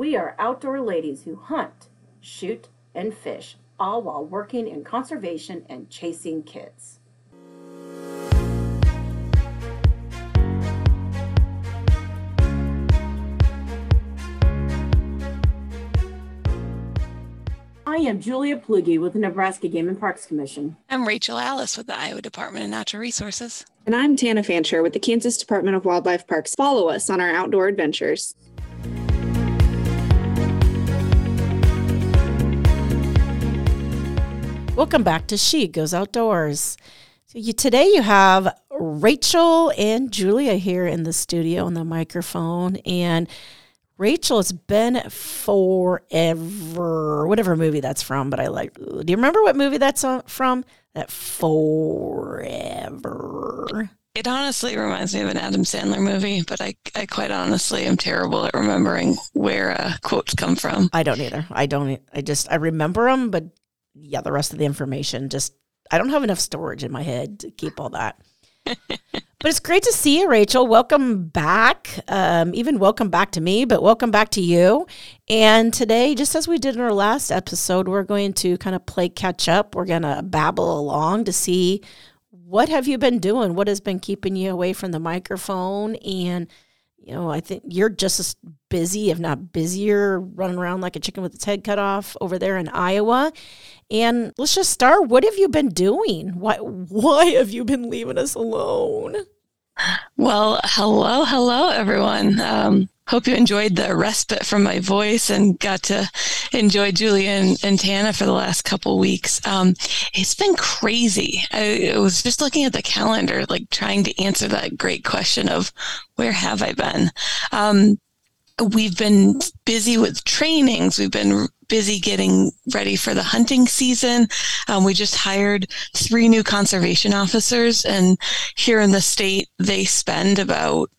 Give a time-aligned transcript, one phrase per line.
[0.00, 1.90] We are outdoor ladies who hunt,
[2.22, 7.00] shoot, and fish, all while working in conservation and chasing kids.
[17.86, 20.78] I am Julia Plugge with the Nebraska Game and Parks Commission.
[20.88, 23.66] I'm Rachel Alice with the Iowa Department of Natural Resources.
[23.84, 26.54] And I'm Tanna Fanshier with the Kansas Department of Wildlife Parks.
[26.54, 28.34] Follow us on our outdoor adventures.
[34.80, 36.78] Welcome back to She Goes Outdoors.
[37.26, 42.76] So you, today you have Rachel and Julia here in the studio on the microphone.
[42.86, 43.28] And
[43.98, 46.08] Rachel, it's been forever,
[47.28, 48.72] whatever movie that's from, but I like.
[48.72, 50.64] Do you remember what movie that's from?
[50.94, 52.40] That forever.
[54.14, 57.98] It honestly reminds me of an Adam Sandler movie, but I, I quite honestly am
[57.98, 60.88] terrible at remembering where uh, quotes come from.
[60.94, 61.46] I don't either.
[61.50, 62.00] I don't.
[62.14, 63.44] I just I remember them, but
[64.02, 65.54] yeah, the rest of the information just
[65.90, 68.20] I don't have enough storage in my head to keep all that.
[68.64, 70.66] but it's great to see you, Rachel.
[70.66, 71.98] Welcome back.
[72.06, 74.86] Um, even welcome back to me, but welcome back to you.
[75.28, 78.86] And today, just as we did in our last episode, we're going to kind of
[78.86, 79.74] play catch up.
[79.74, 81.82] We're going to babble along to see
[82.30, 83.54] what have you been doing?
[83.54, 85.96] What has been keeping you away from the microphone?
[85.96, 86.48] And
[86.98, 88.36] you know, I think you're just as
[88.68, 92.38] busy, if not busier, running around like a chicken with its head cut off over
[92.38, 93.32] there in Iowa.
[93.90, 95.08] And let's just start.
[95.08, 96.38] What have you been doing?
[96.38, 99.16] Why why have you been leaving us alone?
[100.16, 102.38] Well, hello, hello, everyone.
[102.40, 106.08] Um, hope you enjoyed the respite from my voice and got to
[106.52, 109.44] enjoy Julia and, and Tana for the last couple weeks.
[109.46, 109.74] Um,
[110.12, 111.42] it's been crazy.
[111.50, 115.48] I, I, was just looking at the calendar, like trying to answer that great question
[115.48, 115.72] of
[116.16, 117.10] where have I been?
[117.50, 117.98] Um,
[118.74, 120.98] we've been busy with trainings.
[120.98, 124.28] We've been busy getting ready for the hunting season.
[124.68, 128.18] Um, we just hired three new conservation officers, and
[128.56, 130.90] here in the state, they spend about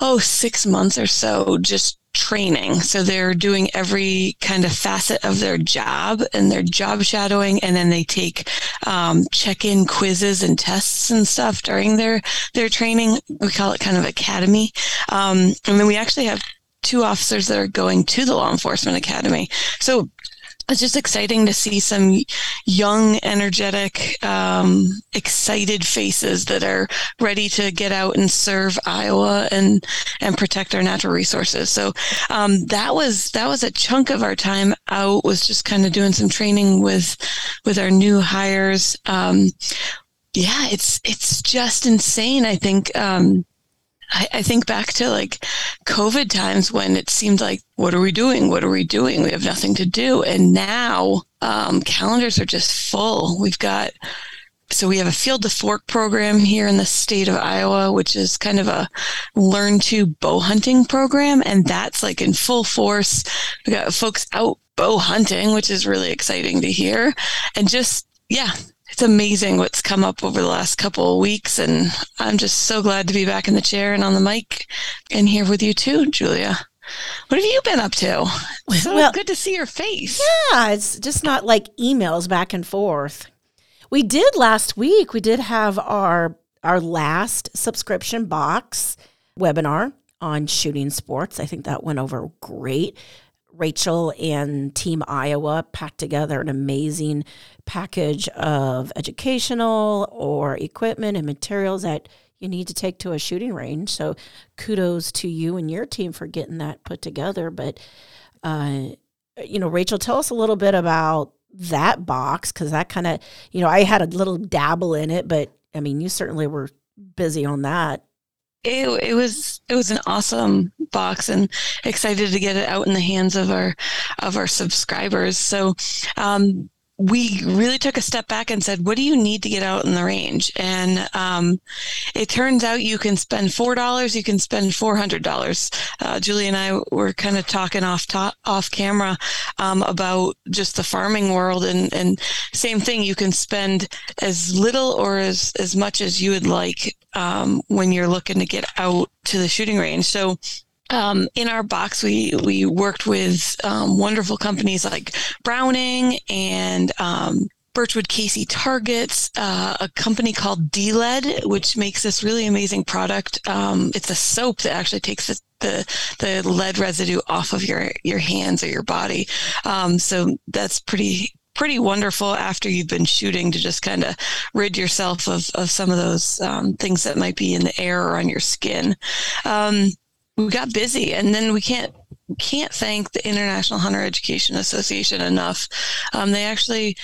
[0.00, 2.74] oh, six months or so just training.
[2.80, 7.60] So they're doing every kind of facet of their job and they're job shadowing.
[7.60, 8.48] And then they take
[8.86, 12.20] um, check in quizzes and tests and stuff during their,
[12.54, 13.18] their training.
[13.28, 14.72] We call it kind of academy.
[15.10, 16.42] Um, and then we actually have
[16.82, 19.48] two officers that are going to the law enforcement academy.
[19.80, 20.08] So
[20.70, 22.20] it's just exciting to see some
[22.64, 26.86] young, energetic, um, excited faces that are
[27.20, 29.84] ready to get out and serve Iowa and
[30.20, 31.70] and protect our natural resources.
[31.70, 31.92] So
[32.28, 35.24] um, that was that was a chunk of our time out.
[35.24, 37.16] Was just kind of doing some training with
[37.64, 38.96] with our new hires.
[39.06, 39.50] Um,
[40.34, 42.44] yeah, it's it's just insane.
[42.44, 43.44] I think um,
[44.10, 45.44] I, I, think back to like
[45.86, 48.48] COVID times when it seemed like, what are we doing?
[48.48, 49.22] What are we doing?
[49.22, 50.22] We have nothing to do.
[50.22, 53.40] And now um, calendars are just full.
[53.40, 53.92] We've got,
[54.70, 58.16] so we have a field to fork program here in the state of Iowa, which
[58.16, 58.88] is kind of a
[59.34, 61.42] learn to bow hunting program.
[61.44, 63.24] And that's like in full force.
[63.66, 67.12] We got folks out bow hunting, which is really exciting to hear.
[67.56, 68.52] And just, yeah,
[69.00, 71.58] it's amazing what's come up over the last couple of weeks.
[71.58, 74.66] And I'm just so glad to be back in the chair and on the mic
[75.10, 76.58] and here with you too, Julia.
[77.28, 78.26] What have you been up to?
[78.74, 80.20] So well, good to see your face.
[80.52, 83.30] Yeah, it's just not like emails back and forth.
[83.88, 85.14] We did last week.
[85.14, 88.98] We did have our our last subscription box
[89.38, 91.40] webinar on shooting sports.
[91.40, 92.98] I think that went over great.
[93.60, 97.24] Rachel and Team Iowa packed together an amazing
[97.66, 103.52] package of educational or equipment and materials that you need to take to a shooting
[103.52, 103.90] range.
[103.90, 104.16] So
[104.56, 107.50] kudos to you and your team for getting that put together.
[107.50, 107.78] But,
[108.42, 108.88] uh,
[109.44, 113.20] you know, Rachel, tell us a little bit about that box because that kind of,
[113.52, 116.70] you know, I had a little dabble in it, but I mean, you certainly were
[117.16, 118.04] busy on that
[118.62, 121.50] it, it was it was an awesome box and
[121.84, 123.74] excited to get it out in the hands of our
[124.18, 125.38] of our subscribers.
[125.38, 125.74] So
[126.16, 126.68] um,
[127.00, 129.86] we really took a step back and said, what do you need to get out
[129.86, 130.52] in the range?
[130.56, 131.58] And um,
[132.14, 135.80] it turns out you can spend $4, you can spend $400.
[136.00, 139.16] Uh, Julie and I were kind of talking off top, off camera
[139.56, 142.20] um, about just the farming world and, and
[142.52, 143.02] same thing.
[143.02, 143.88] You can spend
[144.20, 148.46] as little or as, as much as you would like um, when you're looking to
[148.46, 150.04] get out to the shooting range.
[150.04, 150.38] So
[150.90, 157.48] um, in our box, we we worked with um, wonderful companies like Browning and um,
[157.72, 163.46] Birchwood Casey Targets, uh, a company called D-Lead, which makes this really amazing product.
[163.48, 165.86] Um, it's a soap that actually takes the the
[166.18, 169.28] the lead residue off of your your hands or your body.
[169.64, 174.16] Um, so that's pretty pretty wonderful after you've been shooting to just kind of
[174.54, 178.02] rid yourself of, of some of those um, things that might be in the air
[178.08, 178.96] or on your skin.
[179.44, 179.90] Um,
[180.44, 181.94] we got busy and then we can't
[182.38, 185.68] can't thank the International Hunter Education Association enough.
[186.12, 186.96] Um, they actually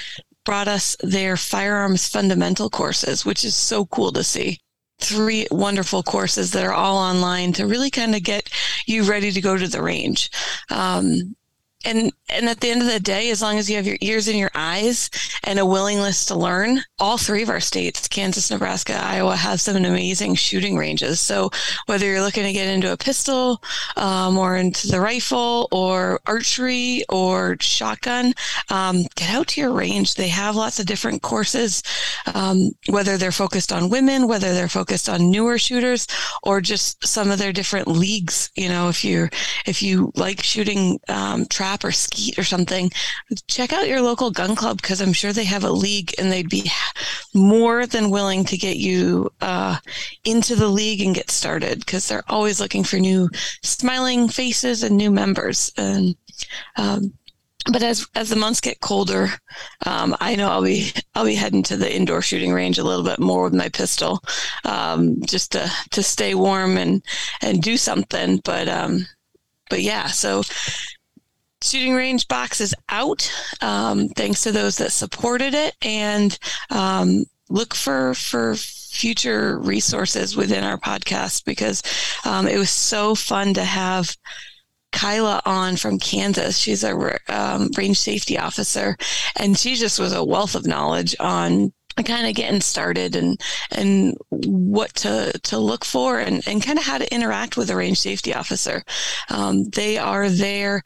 [0.44, 4.60] brought us their firearms fundamental courses, which is so cool to see.
[4.98, 8.48] Three wonderful courses that are all online to really kind of get
[8.86, 10.30] you ready to go to the range.
[10.70, 11.36] Um,
[11.84, 14.28] and and at the end of the day as long as you have your ears
[14.28, 15.10] and your eyes
[15.44, 19.76] and a willingness to learn all three of our states kansas nebraska iowa have some
[19.76, 21.20] amazing shooting ranges.
[21.20, 21.50] So
[21.86, 23.62] whether you're looking to get into a pistol
[23.96, 28.34] um, or into the rifle or archery or shotgun
[28.70, 30.14] um, get out to your range.
[30.14, 31.82] They have lots of different courses
[32.34, 36.06] um, whether they're focused on women whether they're focused on newer shooters
[36.42, 38.50] or just some of their different leagues.
[38.56, 39.28] You know if you
[39.66, 42.90] if you like shooting um, trap or skeet or something,
[43.48, 46.48] check out your local gun club because I'm sure they have a league and they'd
[46.48, 46.70] be
[47.34, 49.76] more than willing to get you uh,
[50.24, 53.28] into the league and get started because they're always looking for new
[53.62, 55.70] smiling faces and new members.
[55.76, 56.16] And
[56.76, 57.12] um,
[57.70, 59.28] but as as the months get colder,
[59.84, 63.04] um, I know I'll be I'll be heading to the indoor shooting range a little
[63.04, 64.22] bit more with my pistol,
[64.64, 67.02] um, just to to stay warm and
[67.42, 68.40] and do something.
[68.44, 69.06] But um,
[69.68, 70.42] but yeah, so
[71.66, 73.30] shooting range box is out
[73.60, 76.38] um, thanks to those that supported it and
[76.70, 81.82] um, look for for future resources within our podcast because
[82.24, 84.16] um, it was so fun to have
[84.92, 86.56] Kyla on from Kansas.
[86.56, 88.96] She's a um, range safety officer,
[89.36, 91.72] and she just was a wealth of knowledge on
[92.04, 93.40] kind of getting started and
[93.70, 97.76] and what to to look for and, and kind of how to interact with a
[97.76, 98.82] range safety officer.
[99.30, 100.82] Um, they are there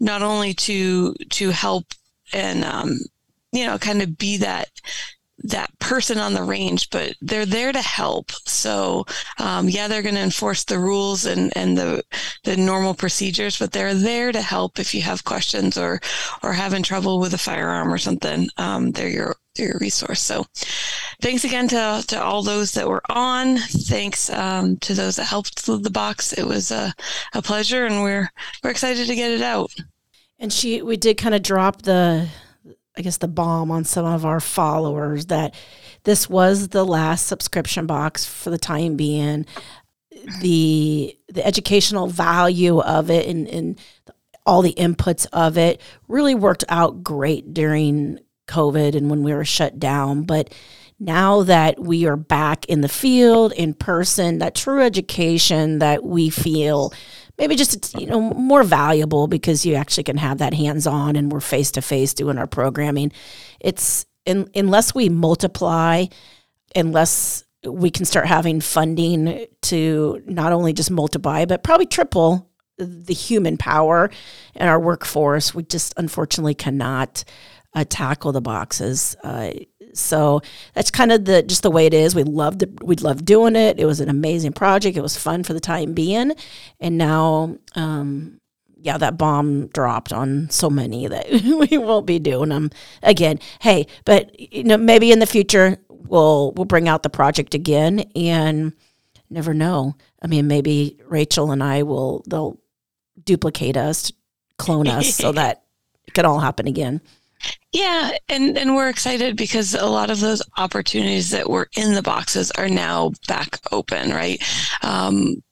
[0.00, 1.86] not only to to help
[2.32, 2.98] and um,
[3.52, 4.68] you know kind of be that
[5.44, 8.32] that person on the range, but they're there to help.
[8.46, 9.04] So,
[9.38, 12.02] um, yeah, they're going to enforce the rules and, and the
[12.44, 16.00] the normal procedures, but they're there to help if you have questions or
[16.42, 18.48] or having trouble with a firearm or something.
[18.56, 20.20] Um, they're your they're your resource.
[20.20, 20.46] So,
[21.22, 23.58] thanks again to to all those that were on.
[23.58, 26.32] Thanks um, to those that helped the box.
[26.32, 26.92] It was a,
[27.34, 28.28] a pleasure, and we're
[28.62, 29.72] we're excited to get it out.
[30.38, 32.28] And she, we did kind of drop the
[32.96, 35.54] I guess the bomb on some of our followers that
[36.04, 39.46] this was the last subscription box for the time being.
[40.40, 43.80] The the educational value of it and, and
[44.46, 49.44] all the inputs of it really worked out great during COVID and when we were
[49.44, 50.22] shut down.
[50.22, 50.52] But
[51.00, 56.30] now that we are back in the field in person, that true education that we
[56.30, 56.92] feel
[57.36, 61.32] maybe just you know more valuable because you actually can have that hands on and
[61.32, 63.12] we're face to face doing our programming.
[63.60, 66.06] It's in, unless we multiply,
[66.74, 73.14] unless we can start having funding to not only just multiply but probably triple the
[73.14, 74.10] human power
[74.54, 75.54] in our workforce.
[75.54, 77.24] We just unfortunately cannot
[77.74, 79.16] uh, tackle the boxes.
[79.22, 79.50] Uh,
[79.92, 80.40] so
[80.74, 82.14] that's kind of the just the way it is.
[82.14, 82.82] We loved it.
[82.82, 83.78] we loved doing it.
[83.78, 84.96] It was an amazing project.
[84.96, 86.32] It was fun for the time being,
[86.80, 88.40] and now, um,
[88.76, 91.30] yeah, that bomb dropped on so many that
[91.70, 92.70] we won't be doing them
[93.02, 93.38] again.
[93.60, 98.00] Hey, but you know maybe in the future we'll we'll bring out the project again
[98.14, 98.72] and
[99.30, 99.96] never know.
[100.22, 102.60] I mean, maybe Rachel and I will they'll
[103.24, 104.12] duplicate us,
[104.58, 105.64] clone us, so that
[106.06, 107.00] it can all happen again.
[107.72, 112.02] Yeah, and and we're excited because a lot of those opportunities that were in the
[112.02, 114.42] boxes are now back open, right?
[114.82, 115.42] Um,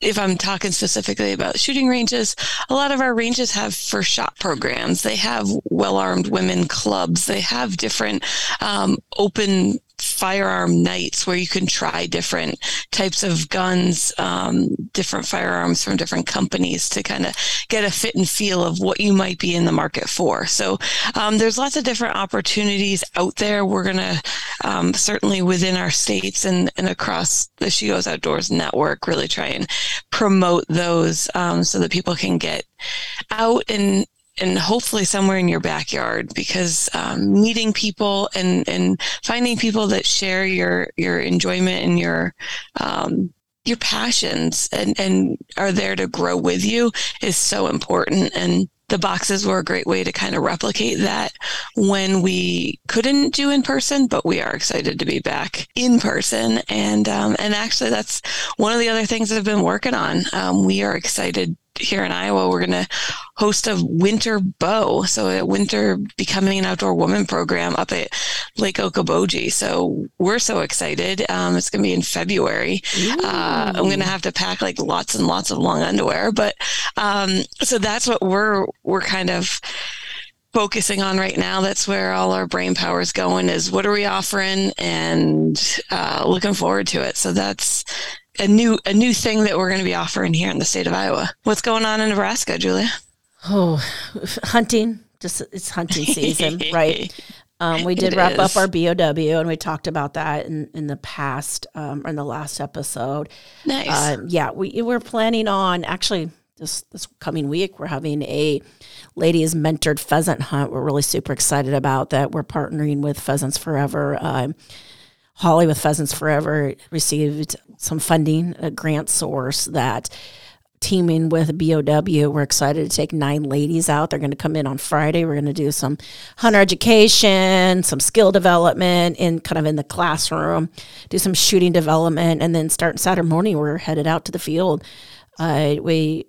[0.00, 2.36] if I'm talking specifically about shooting ranges,
[2.68, 5.02] a lot of our ranges have first shot programs.
[5.02, 7.26] They have well armed women clubs.
[7.26, 8.24] They have different
[8.60, 9.78] um, open
[10.24, 12.58] firearm nights where you can try different
[12.90, 17.36] types of guns, um, different firearms from different companies to kind of
[17.68, 20.46] get a fit and feel of what you might be in the market for.
[20.46, 20.78] So
[21.14, 23.66] um, there's lots of different opportunities out there.
[23.66, 24.22] We're going to
[24.64, 29.48] um, certainly within our states and, and across the She Goes Outdoors network really try
[29.48, 29.68] and
[30.10, 32.64] promote those um, so that people can get
[33.30, 34.06] out and
[34.40, 40.06] and hopefully somewhere in your backyard because um, meeting people and and finding people that
[40.06, 42.34] share your your enjoyment and your
[42.80, 43.32] um,
[43.64, 46.90] your passions and and are there to grow with you
[47.22, 51.32] is so important and the boxes were a great way to kind of replicate that
[51.74, 56.60] when we couldn't do in person, but we are excited to be back in person.
[56.68, 58.20] And um, and actually, that's
[58.56, 60.22] one of the other things I've been working on.
[60.32, 62.88] Um, we are excited here in Iowa, we're going to
[63.36, 65.02] host a winter bow.
[65.02, 68.08] So a winter becoming an outdoor woman program up at
[68.56, 69.52] Lake Okoboji.
[69.52, 71.24] So we're so excited.
[71.30, 72.82] Um, it's going to be in February.
[73.22, 76.54] Uh, I'm going to have to pack like lots and lots of long underwear, but,
[76.96, 79.60] um, so that's what we're, we're kind of,
[80.52, 81.60] focusing on right now.
[81.60, 86.24] That's where all our brain power is going is what are we offering and uh,
[86.26, 87.16] looking forward to it.
[87.16, 87.84] So that's
[88.38, 90.86] a new a new thing that we're going to be offering here in the state
[90.86, 91.30] of Iowa.
[91.44, 92.88] What's going on in Nebraska, Julia?
[93.48, 93.82] Oh,
[94.42, 95.00] hunting.
[95.20, 97.12] Just it's hunting season, right?
[97.60, 100.86] Um, we did It wrap up our BOW, and we talked about that in, in
[100.86, 103.28] the past, um, in the last episode.
[103.64, 103.88] Nice.
[103.88, 107.78] Uh, yeah, we we're planning on actually this this coming week.
[107.78, 108.60] We're having a
[109.14, 110.72] ladies mentored pheasant hunt.
[110.72, 112.32] We're really super excited about that.
[112.32, 114.18] We're partnering with Pheasants Forever.
[114.20, 114.54] Um,
[115.34, 120.10] Holly with Pheasants Forever received some funding, a grant source that
[120.84, 122.28] teaming with BOW.
[122.28, 124.10] We're excited to take nine ladies out.
[124.10, 125.24] They're going to come in on Friday.
[125.24, 125.96] We're going to do some
[126.36, 130.68] hunter education, some skill development in kind of in the classroom,
[131.08, 133.56] do some shooting development, and then start Saturday morning.
[133.56, 134.84] We're headed out to the field.
[135.38, 136.26] Uh, we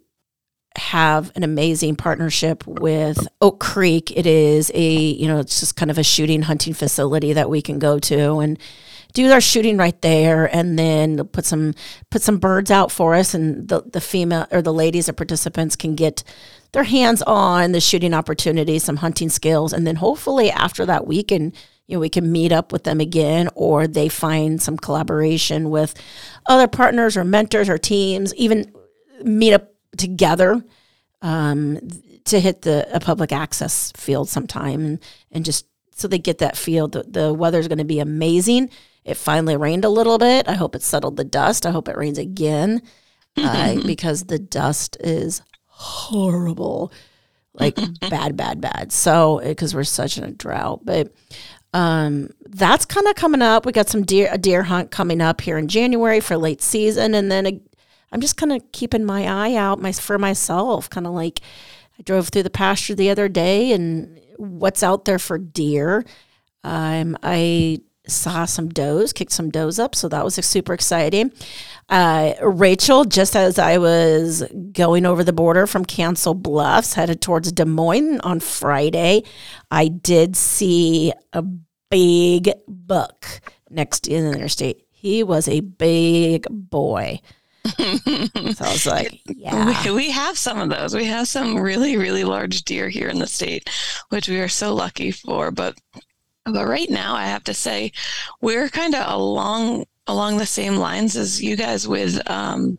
[0.77, 4.11] have an amazing partnership with Oak Creek.
[4.15, 7.61] It is a, you know, it's just kind of a shooting hunting facility that we
[7.61, 8.57] can go to and
[9.15, 11.73] do our shooting right there and then put some
[12.11, 15.75] put some birds out for us and the, the female or the ladies or participants
[15.75, 16.23] can get
[16.73, 21.55] their hands on the shooting opportunities, some hunting skills, and then hopefully after that weekend,
[21.87, 25.93] you know, we can meet up with them again or they find some collaboration with
[26.47, 28.73] other partners or mentors or teams, even
[29.23, 30.61] meet up together
[31.21, 31.79] um,
[32.25, 34.99] to hit the a public access field sometime and,
[35.31, 36.89] and just so they get that feel.
[36.89, 38.69] The, the is going to be amazing.
[39.05, 40.47] It finally rained a little bit.
[40.47, 41.65] I hope it settled the dust.
[41.65, 42.81] I hope it rains again
[43.37, 46.91] uh, because the dust is horrible,
[47.53, 47.75] like
[48.09, 48.91] bad, bad, bad.
[48.91, 51.13] So because we're such in a drought, but
[51.73, 53.65] um, that's kind of coming up.
[53.65, 57.13] We got some deer a deer hunt coming up here in January for late season,
[57.13, 57.61] and then
[58.11, 60.89] I'm just kind of keeping my eye out my for myself.
[60.89, 61.41] Kind of like
[61.99, 66.05] I drove through the pasture the other day, and what's out there for deer.
[66.63, 71.31] Um, I saw some does, kicked some does up, so that was super exciting.
[71.89, 77.51] Uh, Rachel, just as I was going over the border from Council Bluffs, headed towards
[77.51, 79.23] Des Moines on Friday,
[79.69, 81.43] I did see a
[81.89, 83.25] big buck
[83.69, 84.85] next to the interstate.
[84.91, 87.21] He was a big boy.
[87.65, 89.83] so I was like, yeah.
[89.85, 90.95] We, we have some of those.
[90.95, 93.69] We have some really, really large deer here in the state,
[94.09, 95.51] which we are so lucky for.
[95.51, 95.77] But
[96.45, 97.91] but right now, I have to say,
[98.41, 102.77] we're kind of along along the same lines as you guys with um,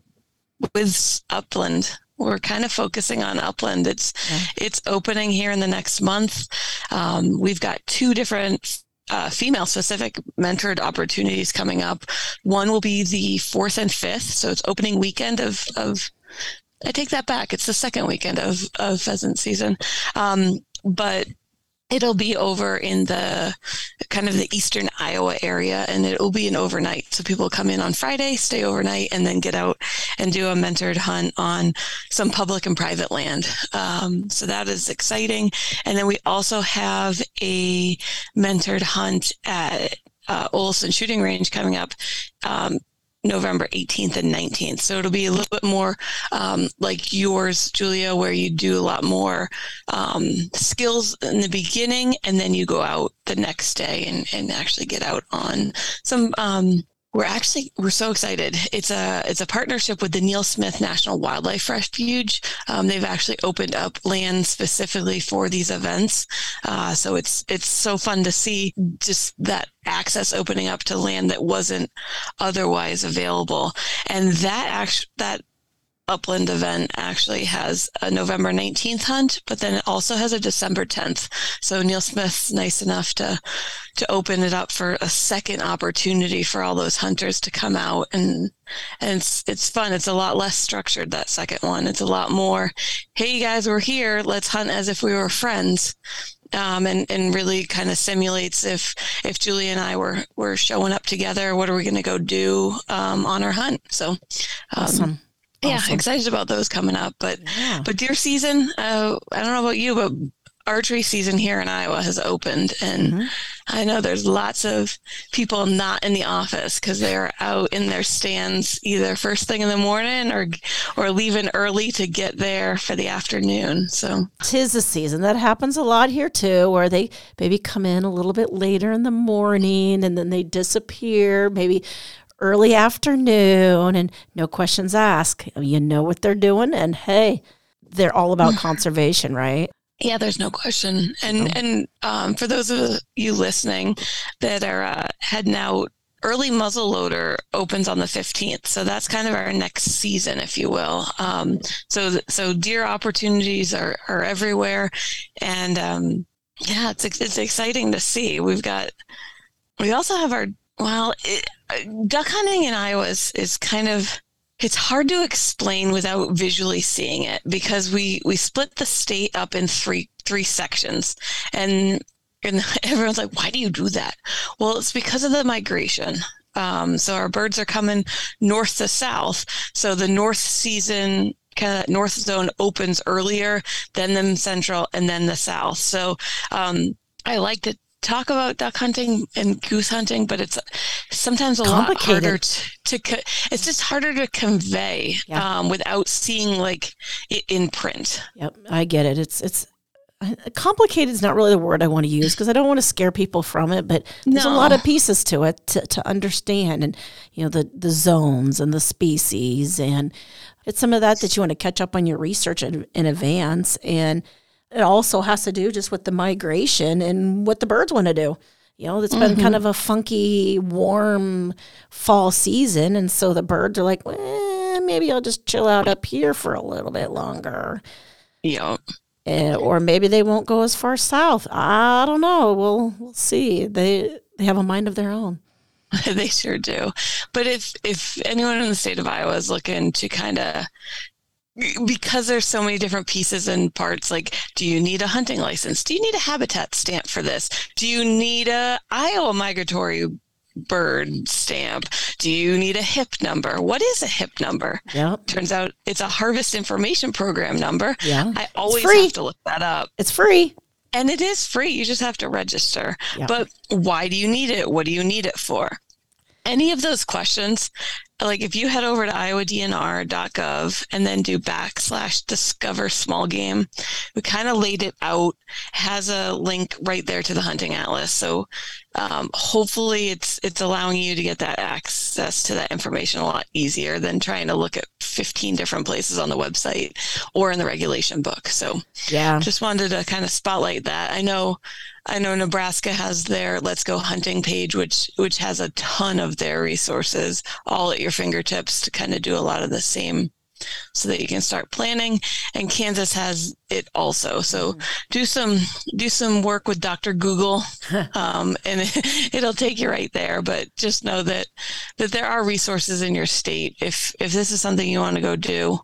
[0.73, 1.97] with Upland.
[2.17, 3.85] We're kind of focusing on Upland.
[3.85, 4.13] It's
[4.57, 6.47] it's opening here in the next month.
[6.91, 12.05] Um, we've got two different uh, female specific mentored opportunities coming up.
[12.43, 16.09] One will be the fourth and fifth, so it's opening weekend of of.
[16.85, 17.53] I take that back.
[17.53, 19.77] It's the second weekend of of pheasant season,
[20.15, 21.27] um, but
[21.89, 23.55] it'll be over in the
[24.09, 27.13] kind of the eastern Iowa area, and it'll be an overnight.
[27.13, 29.81] So people come in on Friday, stay overnight, and then get out
[30.17, 31.73] and do a mentored hunt on
[32.09, 33.47] some public and private land.
[33.73, 35.51] Um, so that is exciting.
[35.85, 37.95] And then we also have a
[38.35, 41.93] mentored hunt at uh, Olson Shooting Range coming up.
[42.43, 42.79] Um,
[43.27, 44.79] November 18th and 19th.
[44.79, 45.95] So it'll be a little bit more
[46.31, 49.49] um, like yours, Julia, where you do a lot more
[49.89, 54.51] um, skills in the beginning and then you go out the next day and, and
[54.51, 56.33] actually get out on some.
[56.37, 58.55] Um, we're actually we're so excited.
[58.71, 62.41] It's a it's a partnership with the Neal Smith National Wildlife Refuge.
[62.67, 66.27] Um, they've actually opened up land specifically for these events.
[66.63, 71.29] Uh, so it's it's so fun to see just that access opening up to land
[71.31, 71.89] that wasn't
[72.39, 73.71] otherwise available.
[74.07, 75.41] And that actually that
[76.07, 80.85] upland event actually has a November 19th hunt, but then it also has a December
[80.85, 81.29] 10th.
[81.61, 83.39] So Neal Smith's nice enough to
[83.97, 88.07] to open it up for a second opportunity for all those hunters to come out
[88.13, 88.51] and
[89.01, 89.91] and it's it's fun.
[89.91, 91.87] It's a lot less structured that second one.
[91.87, 92.71] It's a lot more,
[93.15, 94.21] hey you guys, we're here.
[94.23, 95.95] Let's hunt as if we were friends.
[96.53, 98.95] Um, and and really kind of simulates if
[99.25, 102.17] if Julie and I were were showing up together, what are we going to go
[102.17, 103.81] do um, on our hunt?
[103.89, 104.17] So, um,
[104.71, 105.19] Awesome.
[105.63, 107.15] Yeah, excited about those coming up.
[107.19, 107.81] But Yeah.
[107.83, 110.11] but deer season, uh, I don't know about you, but
[110.67, 113.27] archery season here in Iowa has opened, and Mhm.
[113.69, 114.97] I know there's lots of
[115.31, 119.69] people not in the office because they're out in their stands either first thing in
[119.69, 120.47] the morning or
[120.97, 123.87] or leaving early to get there for the afternoon.
[123.89, 125.21] So Tis the season.
[125.21, 127.09] That happens a lot here too, where they
[127.39, 131.81] maybe come in a little bit later in the morning and then they disappear, maybe
[132.39, 135.49] early afternoon, and no questions asked.
[135.55, 137.43] You know what they're doing, and hey,
[137.81, 139.69] they're all about conservation, right?
[139.99, 141.15] Yeah, there's no question.
[141.23, 143.97] And and um, for those of you listening
[144.41, 145.91] that are uh, heading out,
[146.23, 150.69] early muzzleloader opens on the 15th, so that's kind of our next season, if you
[150.69, 151.05] will.
[151.17, 154.91] Um, so so deer opportunities are are everywhere,
[155.41, 156.25] and um,
[156.59, 158.39] yeah, it's it's exciting to see.
[158.39, 158.91] We've got
[159.79, 160.47] we also have our
[160.79, 164.21] well, it, uh, duck hunting in Iowa is, is kind of
[164.59, 169.53] it's hard to explain without visually seeing it because we we split the state up
[169.55, 171.15] in three three sections.
[171.53, 172.03] And
[172.43, 174.15] and everyone's like why do you do that?
[174.59, 176.17] Well it's because of the migration.
[176.55, 178.03] Um, so our birds are coming
[178.41, 179.45] north to south.
[179.75, 183.61] So the north season kind of north zone opens earlier
[183.93, 185.77] than the central and then the south.
[185.77, 186.17] So
[186.51, 190.57] um, i like to talk about duck hunting and goose hunting but it's
[191.11, 192.99] sometimes a lot harder to, to
[193.51, 195.59] it's just harder to convey Yeah.
[195.59, 196.95] um, without seeing like
[197.29, 199.17] it in print Yep, I get it.
[199.17, 199.67] It's it's
[200.19, 202.79] uh, complicated is not really the word I want to use because I don't want
[202.79, 206.07] to scare people from it, but there's a lot of pieces to it to, to
[206.07, 206.97] understand and
[207.33, 210.11] you know the the zones and the species and
[210.65, 213.05] it's some of that that you want to catch up on your research in, in
[213.05, 214.23] advance and
[214.71, 218.13] it also has to do just with the migration and what the birds want to
[218.13, 218.37] do.
[218.77, 221.53] You know, it's been kind of a funky, warm
[221.89, 226.05] fall season, and so the birds are like, eh, maybe I'll just chill out up
[226.05, 227.81] here for a little bit longer.
[228.43, 228.77] you know
[229.25, 231.47] Eh, or maybe they won't go as far south.
[231.51, 232.53] I don't know.
[232.53, 233.65] We'll we'll see.
[233.67, 235.39] They they have a mind of their own.
[236.05, 236.91] they sure do.
[237.33, 240.65] But if if anyone in the state of Iowa is looking to kind of
[241.85, 245.83] because there's so many different pieces and parts like do you need a hunting license
[245.83, 250.05] do you need a habitat stamp for this do you need a iowa migratory
[250.55, 251.85] bird stamp
[252.19, 256.01] do you need a hip number what is a hip number yeah turns out it's
[256.01, 258.31] a harvest information program number Yeah.
[258.35, 260.55] i always have to look that up It's free.
[260.93, 261.69] and it is free.
[261.69, 262.95] You just have to register.
[263.17, 263.27] Yeah.
[263.27, 264.71] But why do you need it?
[264.71, 265.69] What do you need it for?
[266.45, 267.69] Any of those questions,
[268.21, 273.67] like if you head over to iowadnr.gov and then do backslash discover small game,
[274.15, 275.35] we kind of laid it out,
[275.73, 278.11] has a link right there to the hunting atlas.
[278.11, 278.47] So
[278.97, 283.45] um, hopefully it's it's allowing you to get that access to that information a lot
[283.53, 286.97] easier than trying to look at 15 different places on the website
[287.33, 288.47] or in the regulation book.
[288.47, 289.39] So Yeah.
[289.39, 291.11] just wanted to kind of spotlight that.
[291.11, 291.57] I know
[292.05, 296.37] I know Nebraska has their Let's Go Hunting page which which has a ton of
[296.37, 300.31] their resources all at your fingertips to kind of do a lot of the same
[300.93, 302.19] so that you can start planning
[302.53, 304.41] and Kansas has it also.
[304.41, 304.77] So
[305.09, 305.59] do some
[305.95, 307.13] do some work with Dr.
[307.13, 307.63] Google
[308.13, 308.81] um, and
[309.33, 311.47] it'll take you right there but just know that
[311.97, 315.21] that there are resources in your state if if this is something you want to
[315.21, 315.79] go do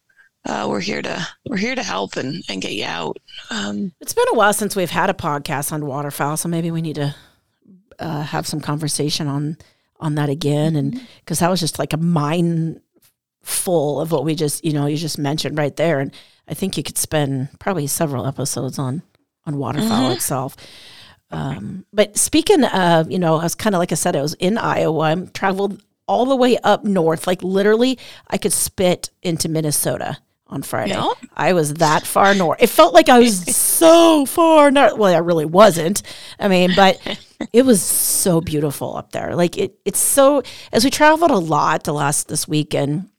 [0.46, 3.18] uh, we're here to we're here to help and, and get you out.
[3.50, 6.82] Um, It's been a while since we've had a podcast on waterfowl, so maybe we
[6.82, 7.16] need to
[8.00, 9.58] uh, have some conversation on
[10.00, 12.82] on that again, and because that was just like a mind
[13.44, 16.12] full of what we just you know you just mentioned right there, and
[16.48, 19.04] I think you could spend probably several episodes on
[19.46, 20.16] on waterfowl Mhm.
[20.16, 20.56] itself.
[21.32, 24.36] Um, but speaking of, you know, I was kind of like I said, I was
[24.36, 25.00] in Iowa.
[25.00, 27.98] I traveled all the way up north, like literally,
[28.30, 30.92] I could spit into Minnesota on Friday.
[30.94, 31.08] Yeah.
[31.36, 32.62] I was that far north.
[32.62, 34.98] It felt like I was so far north.
[34.98, 36.04] Well, I really wasn't.
[36.40, 37.00] I mean, but
[37.54, 39.36] it was so beautiful up there.
[39.36, 40.44] Like it, it's so.
[40.72, 43.10] As we traveled a lot the last this weekend,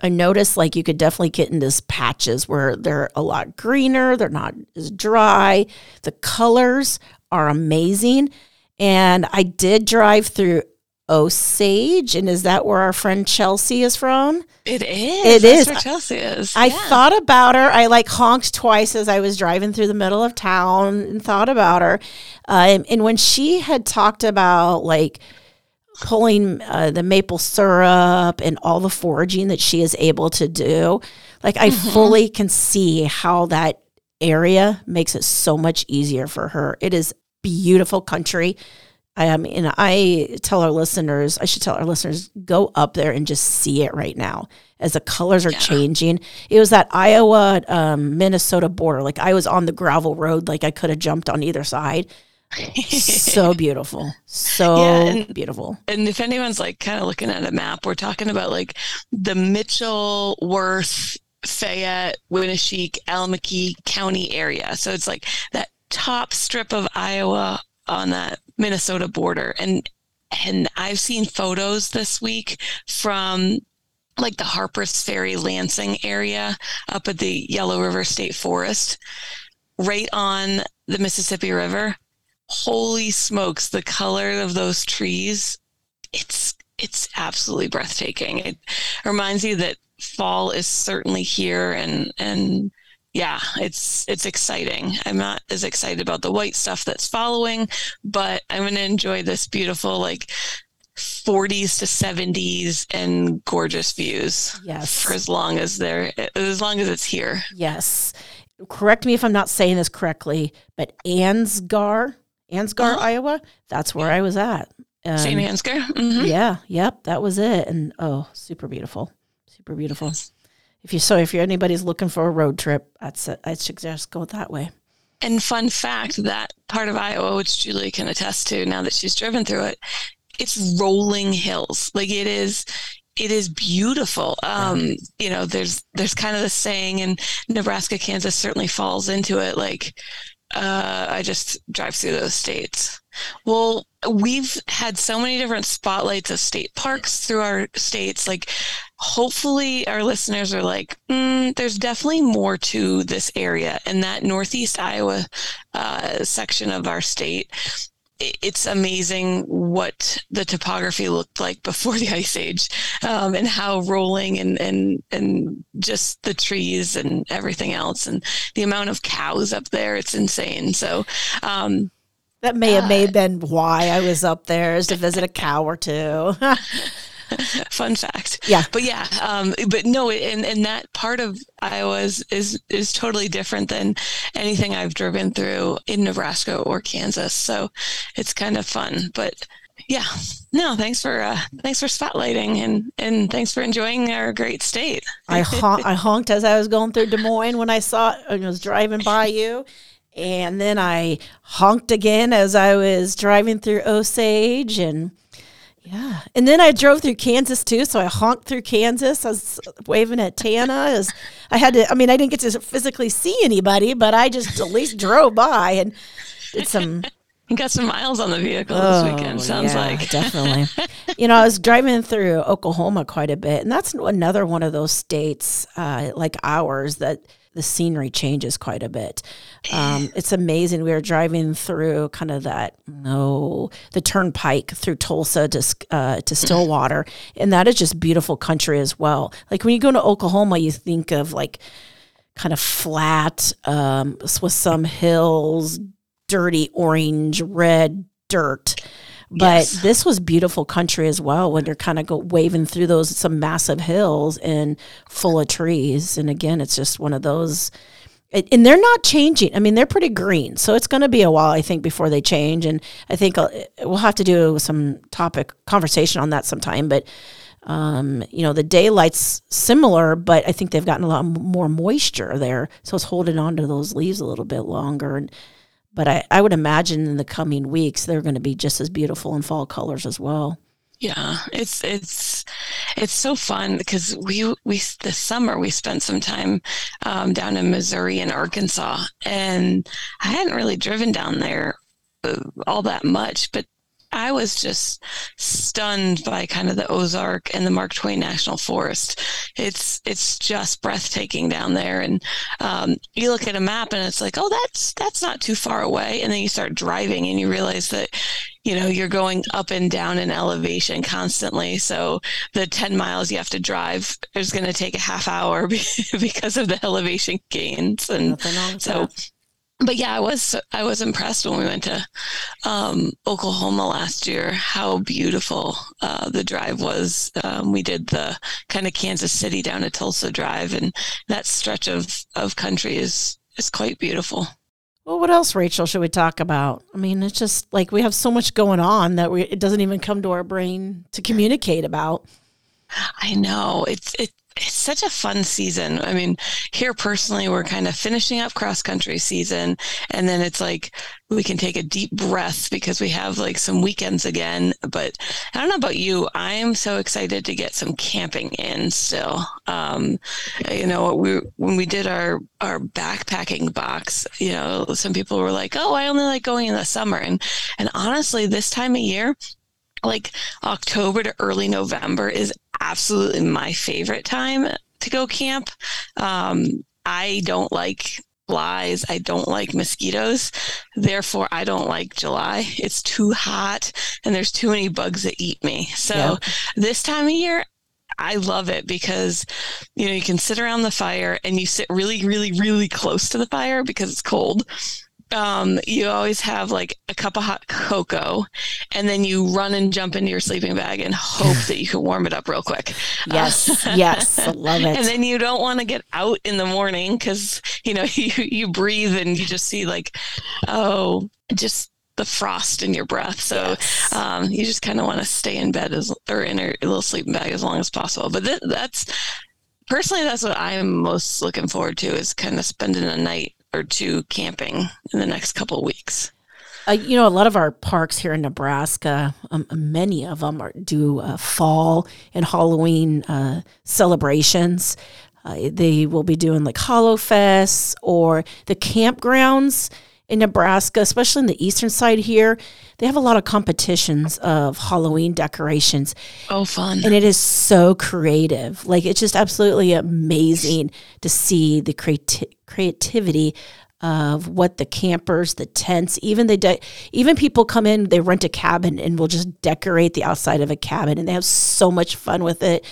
[0.00, 4.16] I noticed like you could definitely get in these patches where they're a lot greener.
[4.16, 5.66] They're not as dry.
[6.02, 6.98] The colors
[7.32, 8.30] are amazing,
[8.78, 10.62] and I did drive through
[11.08, 14.42] Osage, and is that where our friend Chelsea is from?
[14.64, 15.24] it is.
[15.36, 15.66] It That's is.
[15.68, 16.56] where Chelsea is.
[16.56, 16.88] I Yeah.
[16.88, 17.70] thought about her.
[17.70, 21.48] I like honked twice as I was driving through the middle of town and thought
[21.48, 22.00] about her.
[22.48, 25.20] Uh, and, and when she had talked about like
[26.00, 31.00] pulling uh, the maple syrup and all the foraging that she is able to do,
[31.42, 33.80] like I fully can see how that
[34.20, 36.78] area makes it so much easier for her.
[36.80, 38.56] It is beautiful country.
[39.18, 43.26] I mean, I tell our listeners, I should tell our listeners, go up there and
[43.26, 45.58] just see it right now as the colors are yeah.
[45.58, 46.20] changing.
[46.50, 49.02] It was that Iowa um, Minnesota border.
[49.02, 52.08] Like I was on the gravel road, like I could have jumped on either side.
[52.52, 54.12] So beautiful.
[54.26, 55.78] So yeah, and, beautiful.
[55.88, 58.76] And if anyone's like kind of looking at a map, we're talking about like
[59.12, 64.76] the Mitchell, Worth, Fayette, Winneshiek, Allamakee County area.
[64.76, 69.54] So it's like that top strip of Iowa on that Minnesota border.
[69.58, 69.88] And
[70.44, 73.60] and I've seen photos this week from
[74.18, 76.56] like the Harper's Ferry Lansing area
[76.88, 78.98] up at the Yellow River State Forest,
[79.78, 81.96] right on the Mississippi River.
[82.48, 85.58] Holy smokes, the color of those trees,
[86.12, 88.38] it's it's absolutely breathtaking.
[88.38, 88.58] It
[89.04, 92.70] reminds you that fall is certainly here and and
[93.12, 94.92] yeah, it's it's exciting.
[95.06, 97.68] I'm not as excited about the white stuff that's following,
[98.04, 100.30] but I'm going to enjoy this beautiful like
[100.96, 104.60] 40s to 70s and gorgeous views.
[104.64, 105.02] Yes.
[105.02, 107.42] For as long as they're as long as it's here.
[107.54, 108.12] Yes.
[108.68, 112.16] Correct me if I'm not saying this correctly, but Ansgar,
[112.52, 113.00] Ansgar, uh-huh.
[113.00, 114.72] Iowa, that's where I was at.
[115.04, 115.40] Um, St.
[115.40, 115.80] Ansgar.
[115.80, 116.26] Mm-hmm.
[116.26, 117.68] Yeah, yep, that was it.
[117.68, 119.12] And oh, super beautiful.
[119.46, 120.08] Super beautiful.
[120.08, 120.32] Yes
[120.86, 123.40] if you so if you're anybody's looking for a road trip, that's it.
[123.42, 124.70] I suggest go that way.
[125.20, 129.16] And fun fact, that part of Iowa, which Julie can attest to now that she's
[129.16, 129.80] driven through it,
[130.38, 131.90] it's rolling hills.
[131.92, 132.64] Like it is
[133.16, 134.36] it is beautiful.
[134.44, 139.40] Um, you know, there's there's kind of the saying and Nebraska, Kansas certainly falls into
[139.40, 139.56] it.
[139.56, 139.92] Like
[140.54, 143.00] uh, I just drive through those states.
[143.44, 148.28] Well, we've had so many different spotlights of state parks through our states.
[148.28, 148.50] Like,
[148.96, 153.80] hopefully, our listeners are like, mm, there's definitely more to this area.
[153.86, 155.26] And that Northeast Iowa
[155.74, 157.50] uh, section of our state,
[158.18, 162.68] it's amazing what the topography looked like before the ice age
[163.06, 168.24] um, and how rolling and, and and just the trees and everything else and
[168.54, 171.04] the amount of cows up there it's insane so
[171.42, 171.90] um,
[172.42, 175.28] that may have, may have been why I was up there is to visit a
[175.28, 176.34] cow or two.
[177.70, 178.40] Fun fact.
[178.48, 178.64] Yeah.
[178.72, 183.68] But yeah, um, but no, and, and that part of Iowa is, is, totally different
[183.68, 183.96] than
[184.34, 187.34] anything I've driven through in Nebraska or Kansas.
[187.34, 187.70] So
[188.16, 189.46] it's kind of fun, but
[189.88, 190.04] yeah,
[190.52, 195.04] no, thanks for, uh, thanks for spotlighting and, and thanks for enjoying our great state.
[195.28, 198.44] I, hon- I honked as I was going through Des Moines when I saw and
[198.44, 199.64] was driving by you
[200.16, 205.10] and then I honked again as I was driving through Osage and
[205.86, 206.22] yeah.
[206.34, 207.84] And then I drove through Kansas too.
[207.84, 209.24] So I honked through Kansas.
[209.24, 211.12] I was waving at Tanna as
[211.50, 214.58] I had to, I mean, I didn't get to physically see anybody, but I just
[214.58, 215.92] at least drove by and
[216.52, 217.04] did some.
[217.48, 220.10] You got some miles on the vehicle oh, this weekend, sounds yeah, like.
[220.10, 220.66] definitely.
[221.18, 223.62] you know, I was driving through Oklahoma quite a bit.
[223.62, 227.20] And that's another one of those states uh, like ours that
[227.56, 229.22] the scenery changes quite a bit.
[229.72, 230.84] Um, it's amazing.
[230.84, 236.36] We were driving through kind of that no the turnpike through Tulsa to uh, to
[236.36, 237.04] Stillwater,
[237.36, 239.32] and that is just beautiful country as well.
[239.50, 241.58] Like when you go to Oklahoma, you think of like
[242.36, 245.80] kind of flat um, with some hills,
[246.28, 248.74] dirty orange red dirt
[249.30, 249.82] but yes.
[249.82, 253.38] this was beautiful country as well when you're kind of go waving through those some
[253.38, 254.76] massive hills and
[255.08, 256.16] full of trees.
[256.16, 257.70] And again, it's just one of those.
[258.32, 259.54] and they're not changing.
[259.54, 262.08] I mean, they're pretty green, so it's going to be a while, I think, before
[262.10, 262.66] they change.
[262.66, 263.48] And I think uh,
[263.80, 266.88] we'll have to do some topic conversation on that sometime.
[266.88, 267.06] But
[267.66, 272.38] um, you know, the daylight's similar, but I think they've gotten a lot more moisture
[272.38, 275.16] there, so it's holding on to those leaves a little bit longer.
[275.16, 275.32] And
[275.96, 278.90] but I, I would imagine in the coming weeks they're going to be just as
[278.90, 280.58] beautiful in fall colors as well.
[281.00, 282.44] Yeah, it's it's
[282.96, 286.62] it's so fun because we we this summer we spent some time
[287.04, 289.86] um, down in Missouri and Arkansas, and
[290.22, 291.74] I hadn't really driven down there
[292.24, 293.66] uh, all that much, but
[294.12, 295.04] I was just
[295.36, 299.20] stunned by kind of the Ozark and the Mark Twain National Forest.
[299.56, 302.22] It's it's just breathtaking down there, and
[302.60, 305.82] um, you look at a map and it's like, oh, that's that's not too far
[305.82, 308.08] away, and then you start driving and you realize that
[308.64, 311.78] you know you're going up and down in elevation constantly.
[311.78, 312.20] So
[312.52, 316.56] the 10 miles you have to drive is going to take a half hour because
[316.56, 318.10] of the elevation gains.
[318.10, 318.40] And
[318.80, 319.30] so that
[319.80, 322.06] but yeah, I was I was impressed when we went to
[322.64, 324.52] um, Oklahoma last year.
[324.52, 327.30] How beautiful uh, the drive was.
[327.44, 330.94] Um, we did the kind of Kansas City down to Tulsa drive, and
[331.28, 334.46] that stretch of of country is is quite beautiful.
[335.04, 336.82] Well, what else, Rachel, should we talk about?
[336.92, 339.80] I mean, it's just like we have so much going on that we, it doesn't
[339.80, 342.24] even come to our brain to communicate about.
[343.20, 346.00] I know it's it, it's such a fun season.
[346.00, 346.36] I mean,
[346.72, 349.76] here personally, we're kind of finishing up cross country season,
[350.10, 350.96] and then it's like
[351.28, 354.72] we can take a deep breath because we have like some weekends again.
[354.80, 355.18] But
[355.52, 359.44] I don't know about you, I am so excited to get some camping in still.
[359.66, 360.18] Um,
[360.70, 365.52] you know, we when we did our our backpacking box, you know, some people were
[365.52, 367.42] like, "Oh, I only like going in the summer," and
[367.78, 369.36] and honestly, this time of year
[370.04, 370.30] like
[370.62, 374.68] October to early November is absolutely my favorite time
[375.00, 375.70] to go camp.
[376.16, 379.04] Um, I don't like flies.
[379.08, 380.52] I don't like mosquitoes.
[380.94, 382.64] Therefore, I don't like July.
[382.78, 383.92] It's too hot
[384.24, 385.86] and there's too many bugs that eat me.
[385.94, 386.36] So yeah.
[386.76, 387.64] this time of year,
[388.18, 389.44] I love it because
[389.94, 393.28] you know you can sit around the fire and you sit really, really, really close
[393.30, 394.64] to the fire because it's cold
[395.32, 398.46] um, you always have like a cup of hot cocoa,
[398.92, 402.02] and then you run and jump into your sleeping bag and hope that you can
[402.02, 402.94] warm it up real quick.
[403.26, 404.96] Yes, uh, yes, I love it.
[404.96, 408.44] And then you don't want to get out in the morning because you know you
[408.44, 410.16] you breathe and you just see like,
[410.68, 413.40] oh, just the frost in your breath.
[413.40, 414.12] So yes.
[414.12, 417.02] um, you just kind of want to stay in bed as or in a little
[417.02, 418.30] sleeping bag as long as possible.
[418.30, 419.06] But th- that's
[419.88, 423.82] personally that's what I'm most looking forward to is kind of spending a night or
[423.82, 426.32] two camping in the next couple weeks.
[426.88, 430.60] Uh, you know, a lot of our parks here in Nebraska, um, many of them
[430.60, 434.96] are, do uh, fall and Halloween uh, celebrations.
[435.44, 437.16] Uh, they will be doing like Hollow
[438.02, 439.90] or the campgrounds
[440.28, 442.58] in Nebraska, especially in the eastern side here.
[442.98, 446.14] They have a lot of competitions of Halloween decorations.
[446.50, 447.04] Oh, fun.
[447.04, 448.86] And it is so creative.
[448.86, 453.54] Like, it's just absolutely amazing to see the creati- creativity
[454.02, 456.78] of what the campers, the tents, even they de-
[457.12, 460.70] even people come in, they rent a cabin and will just decorate the outside of
[460.70, 462.84] a cabin, and they have so much fun with it.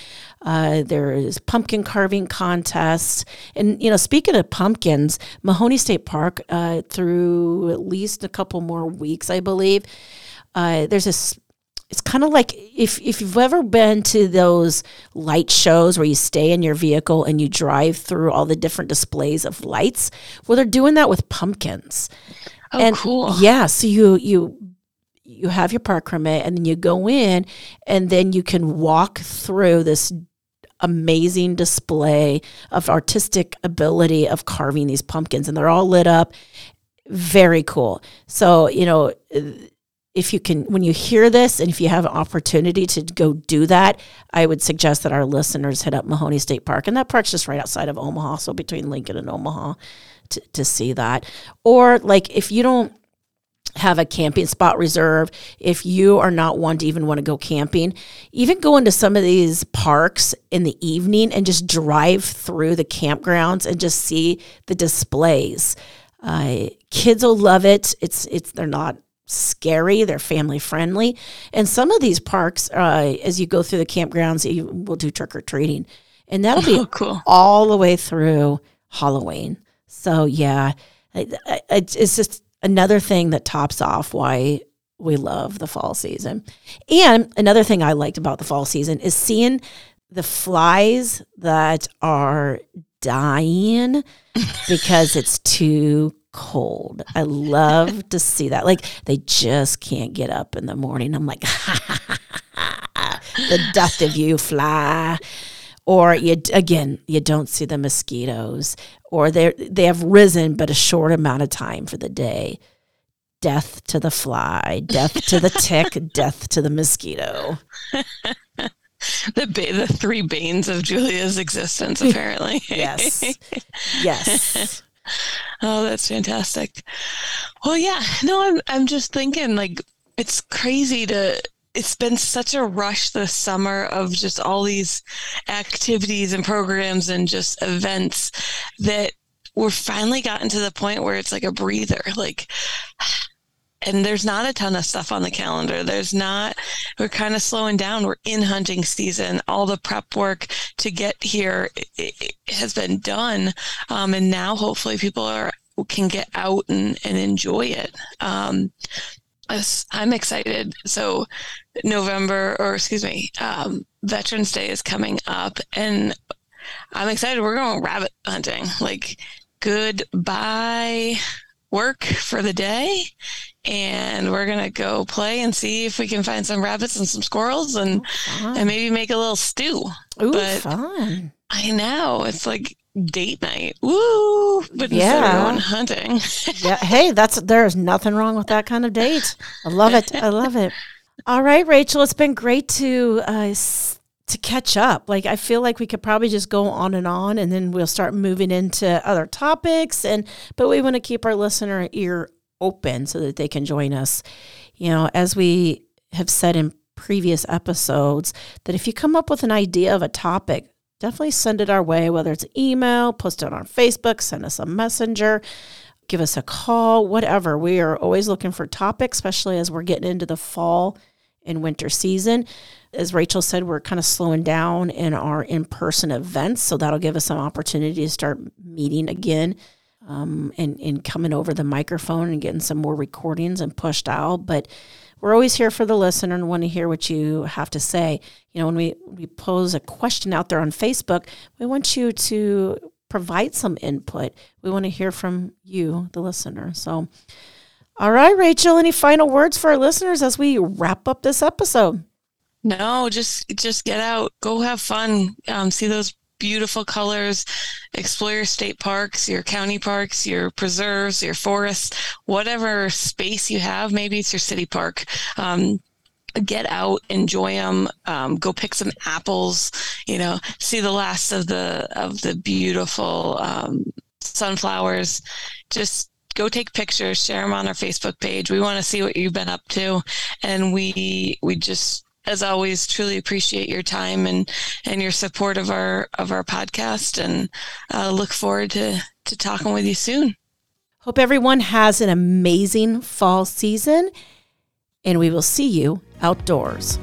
[0.45, 6.41] Uh, there is pumpkin carving contests, and you know, speaking of pumpkins, Mahoney State Park,
[6.49, 9.83] uh, through at least a couple more weeks, I believe,
[10.53, 11.37] uh, there's this
[11.89, 16.15] it's kind of like if if you've ever been to those light shows where you
[16.15, 20.09] stay in your vehicle and you drive through all the different displays of lights.
[20.47, 22.09] Well, they're doing that with pumpkins.
[22.73, 23.35] Oh, and cool.
[23.39, 24.57] Yeah, so you you
[25.23, 27.45] you have your park permit and then you go in
[27.87, 30.11] and then you can walk through this
[30.81, 36.33] amazing display of artistic ability of carving these pumpkins and they're all lit up
[37.07, 39.13] very cool so you know
[40.15, 43.33] if you can, when you hear this and if you have an opportunity to go
[43.33, 43.99] do that,
[44.33, 46.87] I would suggest that our listeners head up Mahoney State Park.
[46.87, 49.73] And that park's just right outside of Omaha, so between Lincoln and Omaha
[50.29, 51.29] to, to see that.
[51.65, 52.93] Or like if you don't
[53.75, 57.37] have a camping spot reserved, if you are not one to even want to go
[57.37, 57.93] camping,
[58.31, 62.85] even go into some of these parks in the evening and just drive through the
[62.85, 65.75] campgrounds and just see the displays.
[66.21, 67.93] Uh, kids will love it.
[68.01, 70.03] It's it's they're not scary.
[70.03, 71.17] They're family friendly.
[71.53, 75.11] And some of these parks, uh, as you go through the campgrounds, you will do
[75.11, 75.85] trick or treating.
[76.27, 77.21] And that'll be oh, cool.
[77.25, 78.59] all the way through
[78.89, 79.57] Halloween.
[79.87, 80.73] So, yeah,
[81.13, 84.59] it's just another thing that tops off why
[84.97, 86.43] we love the fall season.
[86.89, 89.61] And another thing I liked about the fall season is seeing
[90.09, 92.59] the flies that are
[93.01, 94.03] dying
[94.67, 97.03] because it's too cold.
[97.13, 98.65] I love to see that.
[98.65, 101.13] Like they just can't get up in the morning.
[101.13, 101.41] I'm like,
[103.37, 105.17] the dust of you, fly.
[105.85, 108.75] Or you again, you don't see the mosquitoes,
[109.11, 112.59] or they they have risen but a short amount of time for the day.
[113.41, 117.59] Death to the fly, death to the tick, death to the mosquito.
[119.35, 122.61] the ba- the three banes of Julia's existence, apparently.
[122.69, 123.23] yes,
[124.01, 124.81] yes.
[125.61, 126.81] Oh, that's fantastic.
[127.63, 128.01] Well, yeah.
[128.23, 129.79] No, I'm I'm just thinking like
[130.17, 131.39] it's crazy to
[131.75, 135.03] it's been such a rush this summer of just all these
[135.49, 138.31] activities and programs and just events
[138.79, 139.11] that
[139.55, 142.47] we're finally gotten to the point where it's like a breather like
[143.85, 145.83] and there's not a ton of stuff on the calendar.
[145.83, 146.57] There's not,
[146.97, 148.05] we're kind of slowing down.
[148.05, 149.41] We're in hunting season.
[149.47, 151.69] All the prep work to get here
[152.47, 153.53] has been done.
[153.89, 155.51] Um, and now hopefully people are,
[155.87, 157.95] can get out and, and enjoy it.
[158.21, 158.71] Um,
[159.49, 160.73] I'm excited.
[160.85, 161.25] So
[161.83, 166.13] November, or excuse me, um, Veterans Day is coming up and
[166.93, 167.41] I'm excited.
[167.41, 168.65] We're going rabbit hunting.
[168.81, 169.17] Like
[169.59, 171.15] goodbye
[171.71, 173.03] work for the day
[173.65, 177.21] and we're gonna go play and see if we can find some rabbits and some
[177.21, 178.05] squirrels and
[178.39, 178.57] Fun.
[178.57, 179.83] and maybe make a little stew.
[180.21, 181.31] Ooh, but- fun.
[181.49, 184.61] I know it's like date night, woo!
[184.75, 185.43] But Yeah.
[185.43, 186.19] going hunting,
[186.57, 186.77] Yeah.
[186.77, 189.35] Hey, that's there's nothing wrong with that kind of date.
[189.65, 190.13] I love it.
[190.15, 190.71] I love it.
[191.27, 195.09] All right, Rachel, it's been great to uh, s- to catch up.
[195.09, 197.87] Like I feel like we could probably just go on and on, and then we'll
[197.87, 200.05] start moving into other topics.
[200.05, 202.29] And but we want to keep our listener ear
[202.61, 204.23] open so that they can join us.
[204.75, 209.43] You know, as we have said in previous episodes, that if you come up with
[209.43, 210.67] an idea of a topic,
[211.05, 212.09] definitely send it our way.
[212.09, 215.41] Whether it's email, post it on Facebook, send us a messenger
[216.07, 217.57] give us a call, whatever.
[217.57, 220.97] We are always looking for topics, especially as we're getting into the fall
[221.45, 222.45] and winter season.
[222.93, 226.61] As Rachel said, we're kind of slowing down in our in person events.
[226.61, 229.55] So that'll give us some opportunity to start meeting again
[230.07, 234.45] um, and, and coming over the microphone and getting some more recordings and pushed out.
[234.45, 234.67] But
[235.21, 238.19] we're always here for the listener and want to hear what you have to say.
[238.51, 241.27] You know, when we, we pose a question out there on Facebook,
[241.59, 242.77] we want you to
[243.09, 244.33] provide some input.
[244.61, 246.73] We want to hear from you, the listener.
[246.73, 247.07] So,
[247.97, 252.03] all right, Rachel, any final words for our listeners as we wrap up this episode?
[252.65, 257.45] no, just just get out, go have fun, um, see those beautiful colors,
[257.93, 263.91] explore your state parks, your county parks, your preserves, your forests, whatever space you have.
[263.91, 265.05] Maybe it's your city park.
[265.37, 265.79] Um,
[266.43, 269.71] get out, enjoy them, um, go pick some apples,
[270.05, 273.85] you know, see the last of the of the beautiful um,
[274.21, 275.21] sunflowers.
[275.69, 278.51] Just go take pictures, share them on our Facebook page.
[278.51, 280.01] We want to see what you've been up to,
[280.43, 284.49] and we we just as always truly appreciate your time and
[284.85, 287.49] and your support of our of our podcast and
[287.93, 290.35] uh, look forward to to talking with you soon.
[290.99, 294.09] Hope everyone has an amazing fall season,
[295.03, 296.97] and we will see you outdoors.